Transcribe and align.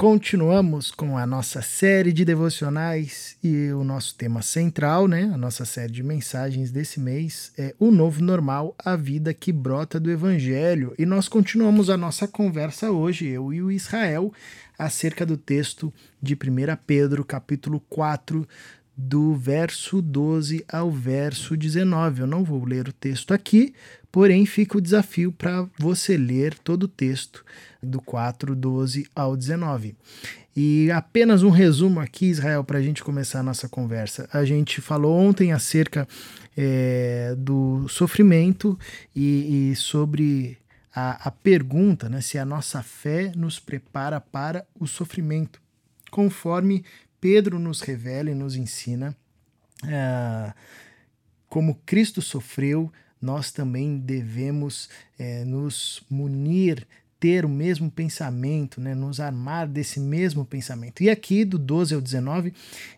Continuamos 0.00 0.90
com 0.90 1.18
a 1.18 1.26
nossa 1.26 1.60
série 1.60 2.10
de 2.10 2.24
devocionais 2.24 3.36
e 3.44 3.70
o 3.70 3.84
nosso 3.84 4.14
tema 4.14 4.40
central, 4.40 5.06
né? 5.06 5.24
A 5.24 5.36
nossa 5.36 5.66
série 5.66 5.92
de 5.92 6.02
mensagens 6.02 6.70
desse 6.70 6.98
mês 6.98 7.52
é 7.58 7.74
o 7.78 7.90
novo 7.90 8.22
normal, 8.22 8.74
a 8.82 8.96
vida 8.96 9.34
que 9.34 9.52
brota 9.52 10.00
do 10.00 10.10
evangelho. 10.10 10.94
E 10.98 11.04
nós 11.04 11.28
continuamos 11.28 11.90
a 11.90 11.98
nossa 11.98 12.26
conversa 12.26 12.90
hoje, 12.90 13.28
eu 13.28 13.52
e 13.52 13.60
o 13.60 13.70
Israel, 13.70 14.32
acerca 14.78 15.26
do 15.26 15.36
texto 15.36 15.92
de 16.22 16.32
1 16.32 16.38
Pedro, 16.86 17.22
capítulo 17.22 17.78
4, 17.90 18.48
do 19.02 19.34
verso 19.34 20.02
12 20.02 20.64
ao 20.70 20.90
verso 20.90 21.56
19. 21.56 22.20
Eu 22.20 22.26
não 22.26 22.44
vou 22.44 22.64
ler 22.64 22.88
o 22.88 22.92
texto 22.92 23.32
aqui, 23.32 23.74
porém 24.12 24.44
fica 24.44 24.76
o 24.76 24.80
desafio 24.80 25.32
para 25.32 25.66
você 25.78 26.16
ler 26.16 26.54
todo 26.58 26.84
o 26.84 26.88
texto 26.88 27.44
do 27.82 28.00
4, 28.00 28.54
12 28.54 29.06
ao 29.14 29.36
19. 29.36 29.96
E 30.54 30.90
apenas 30.90 31.42
um 31.42 31.50
resumo 31.50 32.00
aqui, 32.00 32.26
Israel, 32.26 32.62
para 32.62 32.78
a 32.78 32.82
gente 32.82 33.02
começar 33.02 33.40
a 33.40 33.42
nossa 33.42 33.68
conversa. 33.68 34.28
A 34.32 34.44
gente 34.44 34.80
falou 34.80 35.16
ontem 35.18 35.52
acerca 35.52 36.06
é, 36.56 37.34
do 37.38 37.88
sofrimento 37.88 38.78
e, 39.16 39.70
e 39.70 39.76
sobre 39.76 40.58
a, 40.94 41.28
a, 41.28 41.30
pergunta 41.30 42.08
né, 42.08 42.20
se 42.20 42.36
a 42.36 42.44
nossa 42.44 42.82
fé 42.82 43.32
nos 43.34 43.58
prepara 43.58 44.20
para 44.20 44.66
o 44.78 44.86
sofrimento, 44.86 45.60
conforme 46.10 46.84
Pedro 47.20 47.58
nos 47.58 47.80
revela 47.80 48.30
e 48.30 48.34
nos 48.34 48.56
ensina 48.56 49.16
é, 49.86 50.52
como 51.48 51.74
Cristo 51.86 52.22
sofreu, 52.22 52.92
nós 53.20 53.50
também 53.50 53.98
devemos 53.98 54.88
é, 55.18 55.44
nos 55.44 56.02
munir, 56.08 56.86
ter 57.18 57.44
o 57.44 57.48
mesmo 57.48 57.90
pensamento, 57.90 58.80
né, 58.80 58.94
nos 58.94 59.20
armar 59.20 59.68
desse 59.68 60.00
mesmo 60.00 60.44
pensamento. 60.44 61.02
E 61.02 61.10
aqui, 61.10 61.44
do 61.44 61.58
12 61.58 61.94
ao 61.94 62.00
19, 62.00 62.54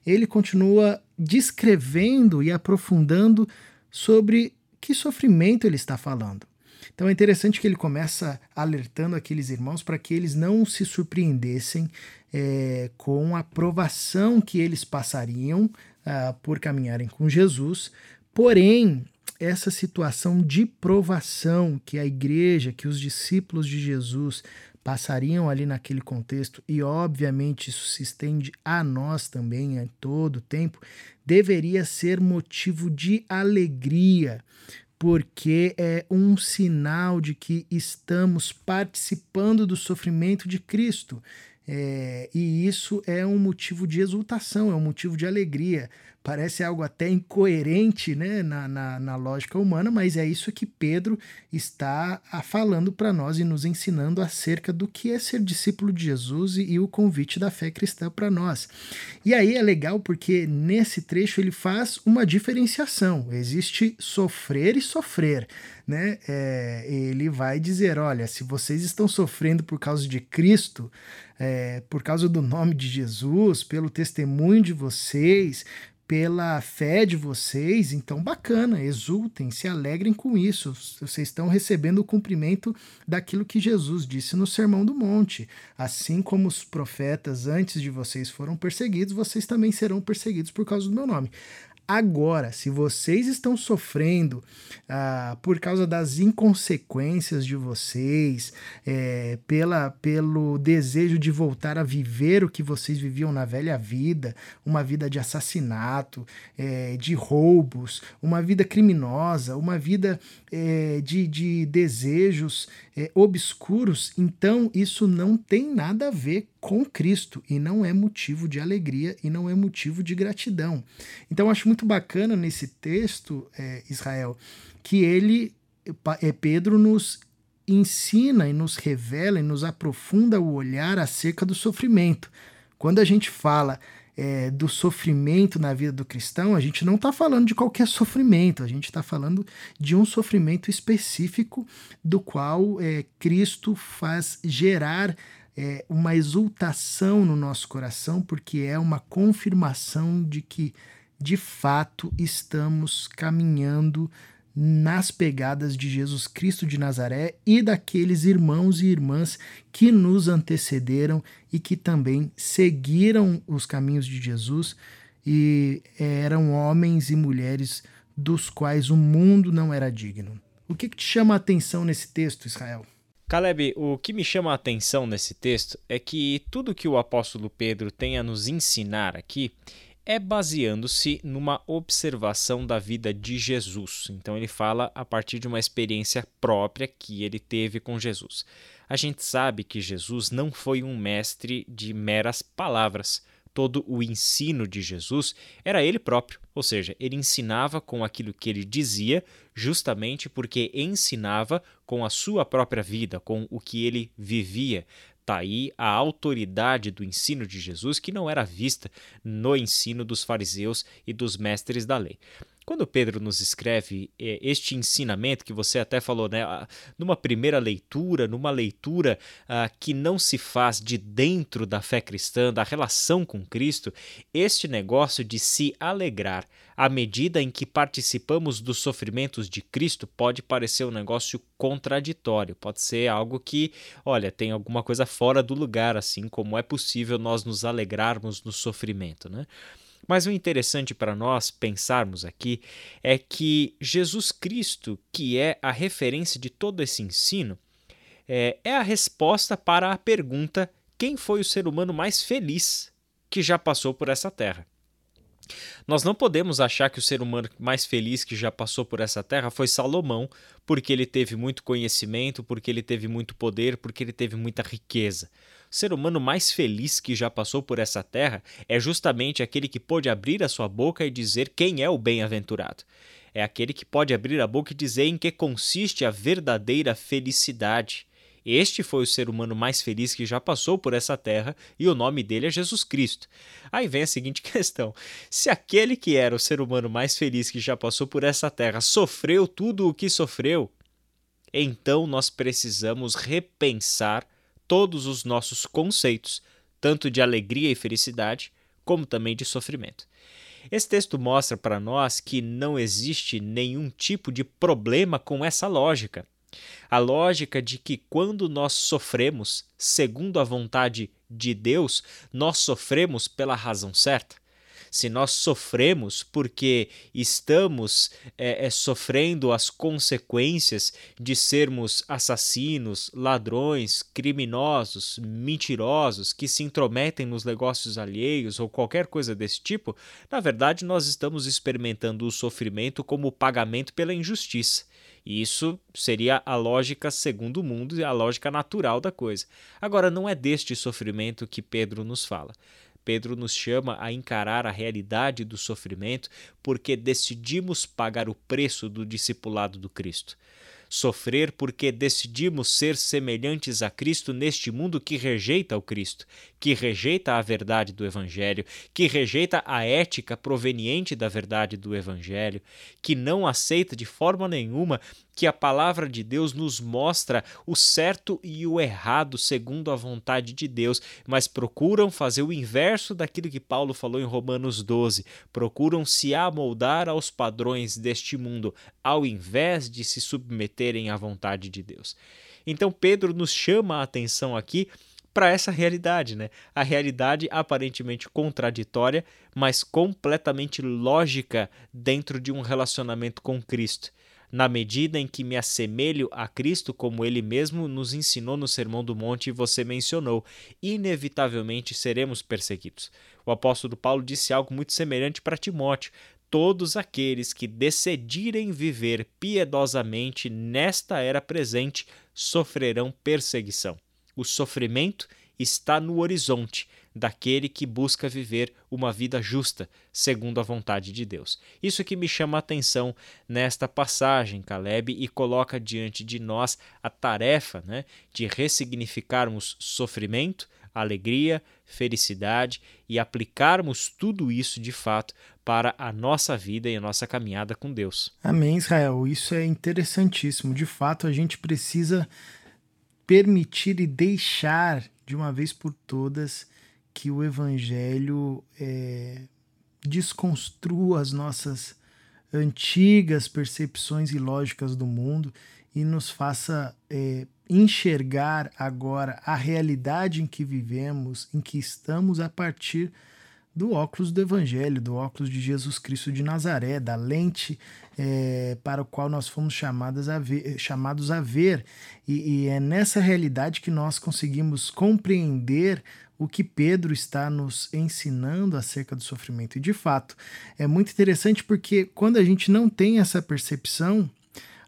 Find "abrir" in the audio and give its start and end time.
270.11-270.43, 274.13-274.39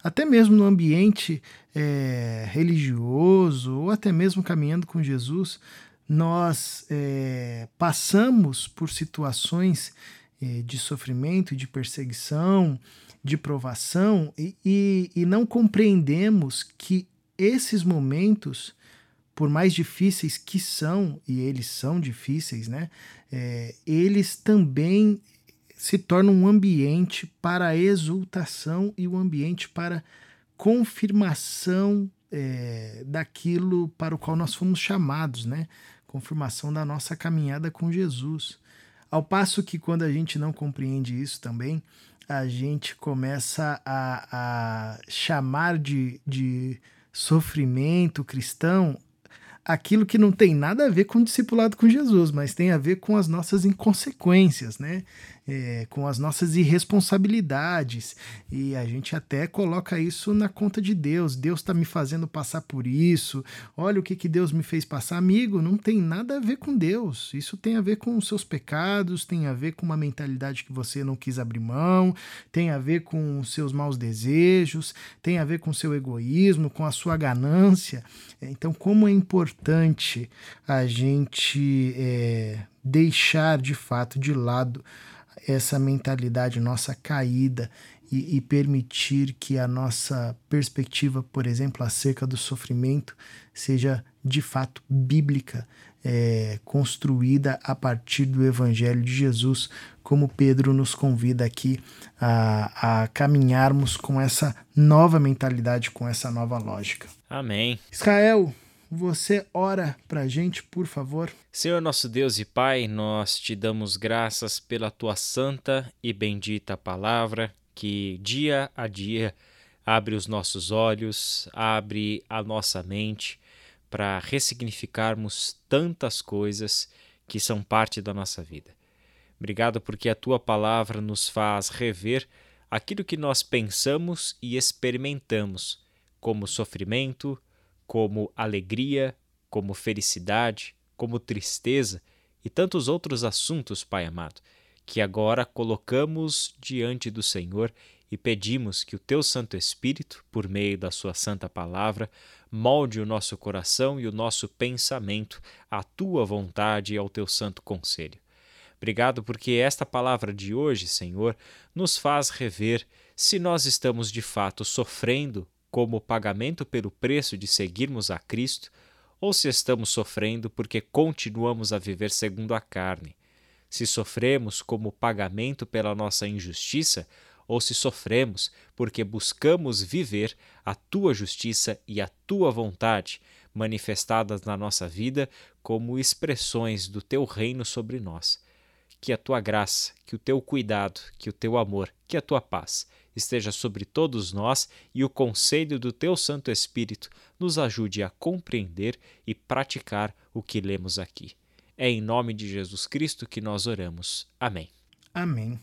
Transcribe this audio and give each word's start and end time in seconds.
até 0.03 0.25
mesmo 0.25 0.57
no 0.57 0.65
ambiente 0.65 1.41
é, 1.73 2.45
religioso, 2.51 3.73
ou 3.73 3.91
até 3.91 4.11
mesmo 4.11 4.43
caminhando 4.43 4.85
com 4.85 5.01
Jesus, 5.01 5.61
nós 6.09 6.85
é, 6.91 7.69
passamos 7.79 8.67
por 8.67 8.91
situações 8.91 9.95
é, 10.43 10.61
de 10.63 10.77
sofrimento, 10.77 11.55
de 11.55 11.69
perseguição, 11.69 12.79
de 13.23 13.37
provação 13.37 14.35
e, 14.37 14.57
e, 14.65 15.11
e 15.15 15.25
não 15.25 15.47
compreendemos 15.47 16.65
que 16.77 17.07
esses 17.39 17.85
momentos, 17.85 18.75
por 19.35 19.49
mais 19.49 19.73
difíceis 19.75 20.39
que 20.39 20.61
são, 20.61 21.21
e 21.27 21.41
eles 21.41 21.67
são 21.67 21.99
difíceis, 21.99 22.69
né? 22.69 22.91
É, 23.33 23.75
eles 23.87 24.37
também 24.37 25.21
se 25.77 25.99
torna 25.99 26.31
um 26.31 26.47
ambiente 26.47 27.27
para 27.43 27.77
exultação 27.77 28.95
e 28.97 29.09
um 29.09 29.17
ambiente 29.17 29.69
para 29.69 30.05
confirmação 30.57 32.09
é, 32.31 33.03
daquilo 33.07 33.89
para 33.99 34.15
o 34.15 34.19
qual 34.19 34.37
nós 34.37 34.55
fomos 34.55 34.79
chamados, 34.79 35.45
né? 35.45 35.67
Confirmação 36.07 36.73
da 36.73 36.85
nossa 36.85 37.17
caminhada 37.17 37.71
com 37.71 37.91
Jesus. 37.91 38.59
Ao 39.11 39.23
passo 39.23 39.63
que 39.63 39.79
quando 39.79 40.03
a 40.03 40.13
gente 40.13 40.39
não 40.39 40.53
compreende 40.53 41.21
isso 41.21 41.41
também, 41.41 41.83
a 42.29 42.47
gente 42.47 42.95
começa 42.95 43.81
a, 43.85 44.29
a 44.31 44.99
chamar 45.09 45.79
de, 45.79 46.21
de 46.27 46.81
sofrimento 47.13 48.25
cristão 48.25 48.99
aquilo 49.65 50.05
que 50.05 50.19
não 50.19 50.31
tem 50.31 50.55
nada 50.55 50.87
a 50.87 50.91
ver 50.91 51.05
com 51.05 51.21
o 51.21 51.25
discipulado 51.25 51.77
com 51.77 51.89
Jesus, 51.89 52.31
mas 52.31 52.55
tem 52.55 52.71
a 52.71 52.79
ver 52.79 52.97
com 52.97 53.17
as 53.17 53.27
nossas 53.27 53.65
inconsequências, 53.65 54.79
né? 54.79 55.03
É, 55.47 55.87
com 55.91 56.07
as 56.07 56.19
nossas 56.19 56.57
irresponsabilidades. 56.57 58.17
E 58.51 58.75
a 58.75 58.85
gente 58.87 59.15
até 59.15 59.47
coloca 59.47 59.99
isso 59.99 60.33
na 60.33 60.49
conta 60.49 60.81
de 60.81 60.95
Deus. 60.95 61.37
Deus 61.37 61.61
está 61.61 61.75
me 61.75 61.85
fazendo 61.85 62.27
passar 62.27 62.63
por 62.63 62.87
isso. 62.87 63.45
Olha 63.77 64.01
o 64.01 64.03
que, 64.03 64.17
que 64.17 64.29
Deus 64.29 64.53
me 64.53 64.63
fez 64.63 64.87
passar. 64.87 65.19
Amigo, 65.19 65.61
não 65.61 65.77
tem 65.77 66.01
nada 66.01 66.39
a 66.39 66.41
ver 66.41 66.57
com 66.57 66.75
Deus. 66.75 67.31
Isso 67.35 67.59
tem 67.59 67.77
a 67.77 67.83
ver 67.83 67.97
com 67.97 68.17
os 68.17 68.27
seus 68.27 68.43
pecados, 68.43 69.27
tem 69.27 69.47
a 69.47 69.53
ver 69.53 69.73
com 69.73 69.85
uma 69.85 69.99
mentalidade 69.99 70.65
que 70.65 70.73
você 70.73 71.05
não 71.05 71.15
quis 71.15 71.39
abrir 71.39 71.61
mão, 71.61 72.15
tem 72.51 72.71
a 72.71 72.79
ver 72.79 73.01
com 73.01 73.41
os 73.41 73.53
seus 73.53 73.73
maus 73.73 73.99
desejos, 73.99 74.95
tem 75.23 75.39
a 75.39 75.45
ver 75.45 75.59
com 75.59 75.71
o 75.71 75.75
seu 75.75 75.95
egoísmo, 75.95 76.71
com 76.71 76.85
a 76.87 76.93
sua 76.93 77.17
ganância. 77.17 78.03
Então, 78.41 78.73
como 78.73 79.09
é 79.09 79.13
importante 79.13 80.31
a 80.67 80.87
gente 80.87 81.95
é, 81.97 82.61
deixar 82.83 83.59
de 83.61 83.75
fato 83.75 84.19
de 84.19 84.33
lado 84.33 84.85
essa 85.47 85.79
mentalidade 85.79 86.61
nossa 86.61 86.95
caída 86.95 87.71
e, 88.11 88.37
e, 88.37 88.41
permitir 88.41 89.35
que 89.41 89.59
a 89.59 89.67
nossa 89.67 90.37
perspectiva, 90.49 91.23
por 91.23 91.47
exemplo, 91.47 91.85
acerca 91.85 92.27
do 92.27 92.37
sofrimento, 92.37 93.17
seja 93.53 94.05
de 94.25 94.41
fato 94.41 94.83
bíblica, 94.89 95.67
é, 96.05 96.61
construída 96.65 97.59
a 97.65 97.75
partir 97.75 98.27
do 98.27 98.45
Evangelho 98.45 99.03
de 99.03 99.13
Jesus, 99.13 99.71
como 100.03 100.29
Pedro 100.29 100.73
nos 100.75 100.95
convida 100.95 101.45
aqui 101.47 101.81
a, 102.21 103.03
a 103.03 103.09
caminharmos 103.09 103.97
com 103.97 104.21
essa 104.21 104.55
nova 104.77 105.19
mentalidade, 105.19 105.91
com 105.91 106.07
essa 106.07 106.31
nova 106.31 106.59
lógica. 106.59 107.09
Amém. 107.29 107.79
Israel, 107.91 108.55
você 108.95 109.47
ora 109.53 109.97
para 110.07 110.23
a 110.23 110.29
gente, 110.29 110.63
por 110.63 110.87
favor? 110.87 111.31
Senhor 111.51 111.81
nosso 111.81 112.09
Deus 112.09 112.39
e 112.39 112.45
Pai, 112.45 112.87
nós 112.87 113.39
te 113.39 113.57
damos 113.57 113.97
graças 113.97 114.61
pela 114.61 114.91
tua 114.91 115.17
santa 115.17 115.93
e 116.03 116.13
bendita 116.13 116.77
palavra 116.77 117.55
que 117.75 118.19
dia 118.23 118.71
a 118.77 118.87
dia 118.87 119.35
abre 119.85 120.15
os 120.15 120.27
nossos 120.27 120.71
olhos, 120.71 121.49
abre 121.53 122.23
a 122.29 122.43
nossa 122.43 122.83
mente 122.83 123.41
para 123.91 124.19
ressignificarmos 124.21 125.61
tantas 125.69 126.23
coisas 126.23 126.89
que 127.27 127.41
são 127.41 127.63
parte 127.63 128.01
da 128.01 128.15
nossa 128.15 128.43
vida. 128.43 128.71
Obrigado 129.39 129.81
porque 129.81 130.09
a 130.09 130.15
tua 130.15 130.39
palavra 130.39 131.01
nos 131.01 131.29
faz 131.29 131.69
rever 131.69 132.29
aquilo 132.71 133.05
que 133.05 133.17
nós 133.17 133.43
pensamos 133.43 134.37
e 134.41 134.57
experimentamos, 134.57 135.83
como 136.21 136.47
sofrimento, 136.47 137.39
como 137.87 138.33
alegria, 138.37 139.17
como 139.51 139.75
felicidade, 139.75 140.75
como 140.97 141.19
tristeza 141.19 142.03
e 142.45 142.51
tantos 142.51 142.89
outros 142.89 143.25
assuntos, 143.25 143.85
Pai 143.85 144.05
amado, 144.05 144.41
que 144.85 145.01
agora 145.01 145.45
colocamos 145.45 146.55
diante 146.61 147.11
do 147.11 147.23
Senhor 147.23 147.73
e 148.11 148.17
pedimos 148.17 148.85
que 148.85 148.95
o 148.95 148.99
Teu 148.99 149.23
Santo 149.23 149.57
Espírito, 149.57 150.25
por 150.31 150.49
meio 150.49 150.79
da 150.79 150.91
Sua 150.91 151.15
Santa 151.15 151.49
Palavra, 151.49 152.11
molde 152.51 153.01
o 153.01 153.07
nosso 153.07 153.37
coração 153.37 153.99
e 153.99 154.07
o 154.07 154.13
nosso 154.13 154.47
pensamento 154.47 155.41
à 155.71 155.83
Tua 155.83 156.25
vontade 156.25 156.95
e 156.95 156.99
ao 156.99 157.09
Teu 157.09 157.27
Santo 157.27 157.63
Conselho. 157.63 158.19
Obrigado 158.77 159.23
porque 159.23 159.53
esta 159.53 159.87
palavra 159.87 160.33
de 160.33 160.55
hoje, 160.55 160.87
Senhor, 160.87 161.37
nos 161.75 161.97
faz 161.97 162.29
rever 162.29 162.87
se 163.17 163.39
nós 163.39 163.65
estamos 163.65 164.13
de 164.13 164.21
fato 164.21 164.65
sofrendo 164.65 165.49
como 165.75 166.01
pagamento 166.01 166.65
pelo 166.65 166.89
preço 166.89 167.37
de 167.37 167.49
seguirmos 167.49 168.09
a 168.09 168.17
Cristo, 168.17 168.71
ou 169.21 169.33
se 169.33 169.49
estamos 169.49 169.89
sofrendo 169.89 170.49
porque 170.49 170.81
continuamos 170.81 171.73
a 171.73 171.81
viver 171.81 172.13
segundo 172.13 172.55
a 172.55 172.61
carne. 172.61 173.17
Se 173.69 173.85
sofremos 173.85 174.63
como 174.63 174.93
pagamento 174.93 175.67
pela 175.67 175.93
nossa 175.93 176.29
injustiça, 176.29 177.09
ou 177.49 177.61
se 177.61 177.75
sofremos 177.75 178.53
porque 178.77 179.03
buscamos 179.03 179.83
viver 179.83 180.37
a 180.65 180.77
tua 180.77 181.13
justiça 181.13 181.77
e 181.89 182.01
a 182.01 182.07
tua 182.25 182.53
vontade 182.53 183.21
manifestadas 183.53 184.43
na 184.43 184.57
nossa 184.57 184.87
vida 184.87 185.29
como 185.61 185.99
expressões 185.99 186.87
do 186.87 187.03
teu 187.03 187.25
reino 187.25 187.65
sobre 187.65 187.99
nós. 187.99 188.41
Que 189.01 189.13
a 189.13 189.19
tua 189.19 189.41
graça, 189.41 189.93
que 190.07 190.15
o 190.15 190.21
teu 190.21 190.41
cuidado, 190.41 191.01
que 191.19 191.29
o 191.29 191.33
teu 191.33 191.59
amor, 191.59 191.93
que 192.07 192.17
a 192.17 192.23
tua 192.23 192.41
paz 192.41 192.87
esteja 193.15 193.53
sobre 193.53 193.85
todos 193.85 194.33
nós 194.33 194.69
e 194.95 195.05
o 195.05 195.09
conselho 195.09 195.79
do 195.79 195.93
teu 195.93 196.17
Santo 196.17 196.51
Espírito 196.51 197.09
nos 197.39 197.59
ajude 197.59 198.03
a 198.03 198.11
compreender 198.11 198.99
e 199.27 199.35
praticar 199.35 200.15
o 200.33 200.43
que 200.43 200.61
lemos 200.61 200.99
aqui. 200.99 201.33
É 201.77 201.89
em 201.89 202.01
nome 202.01 202.33
de 202.33 202.49
Jesus 202.49 202.87
Cristo 202.87 203.29
que 203.29 203.41
nós 203.41 203.67
oramos. 203.67 204.27
Amém. 204.39 204.69
Amém. 205.13 205.59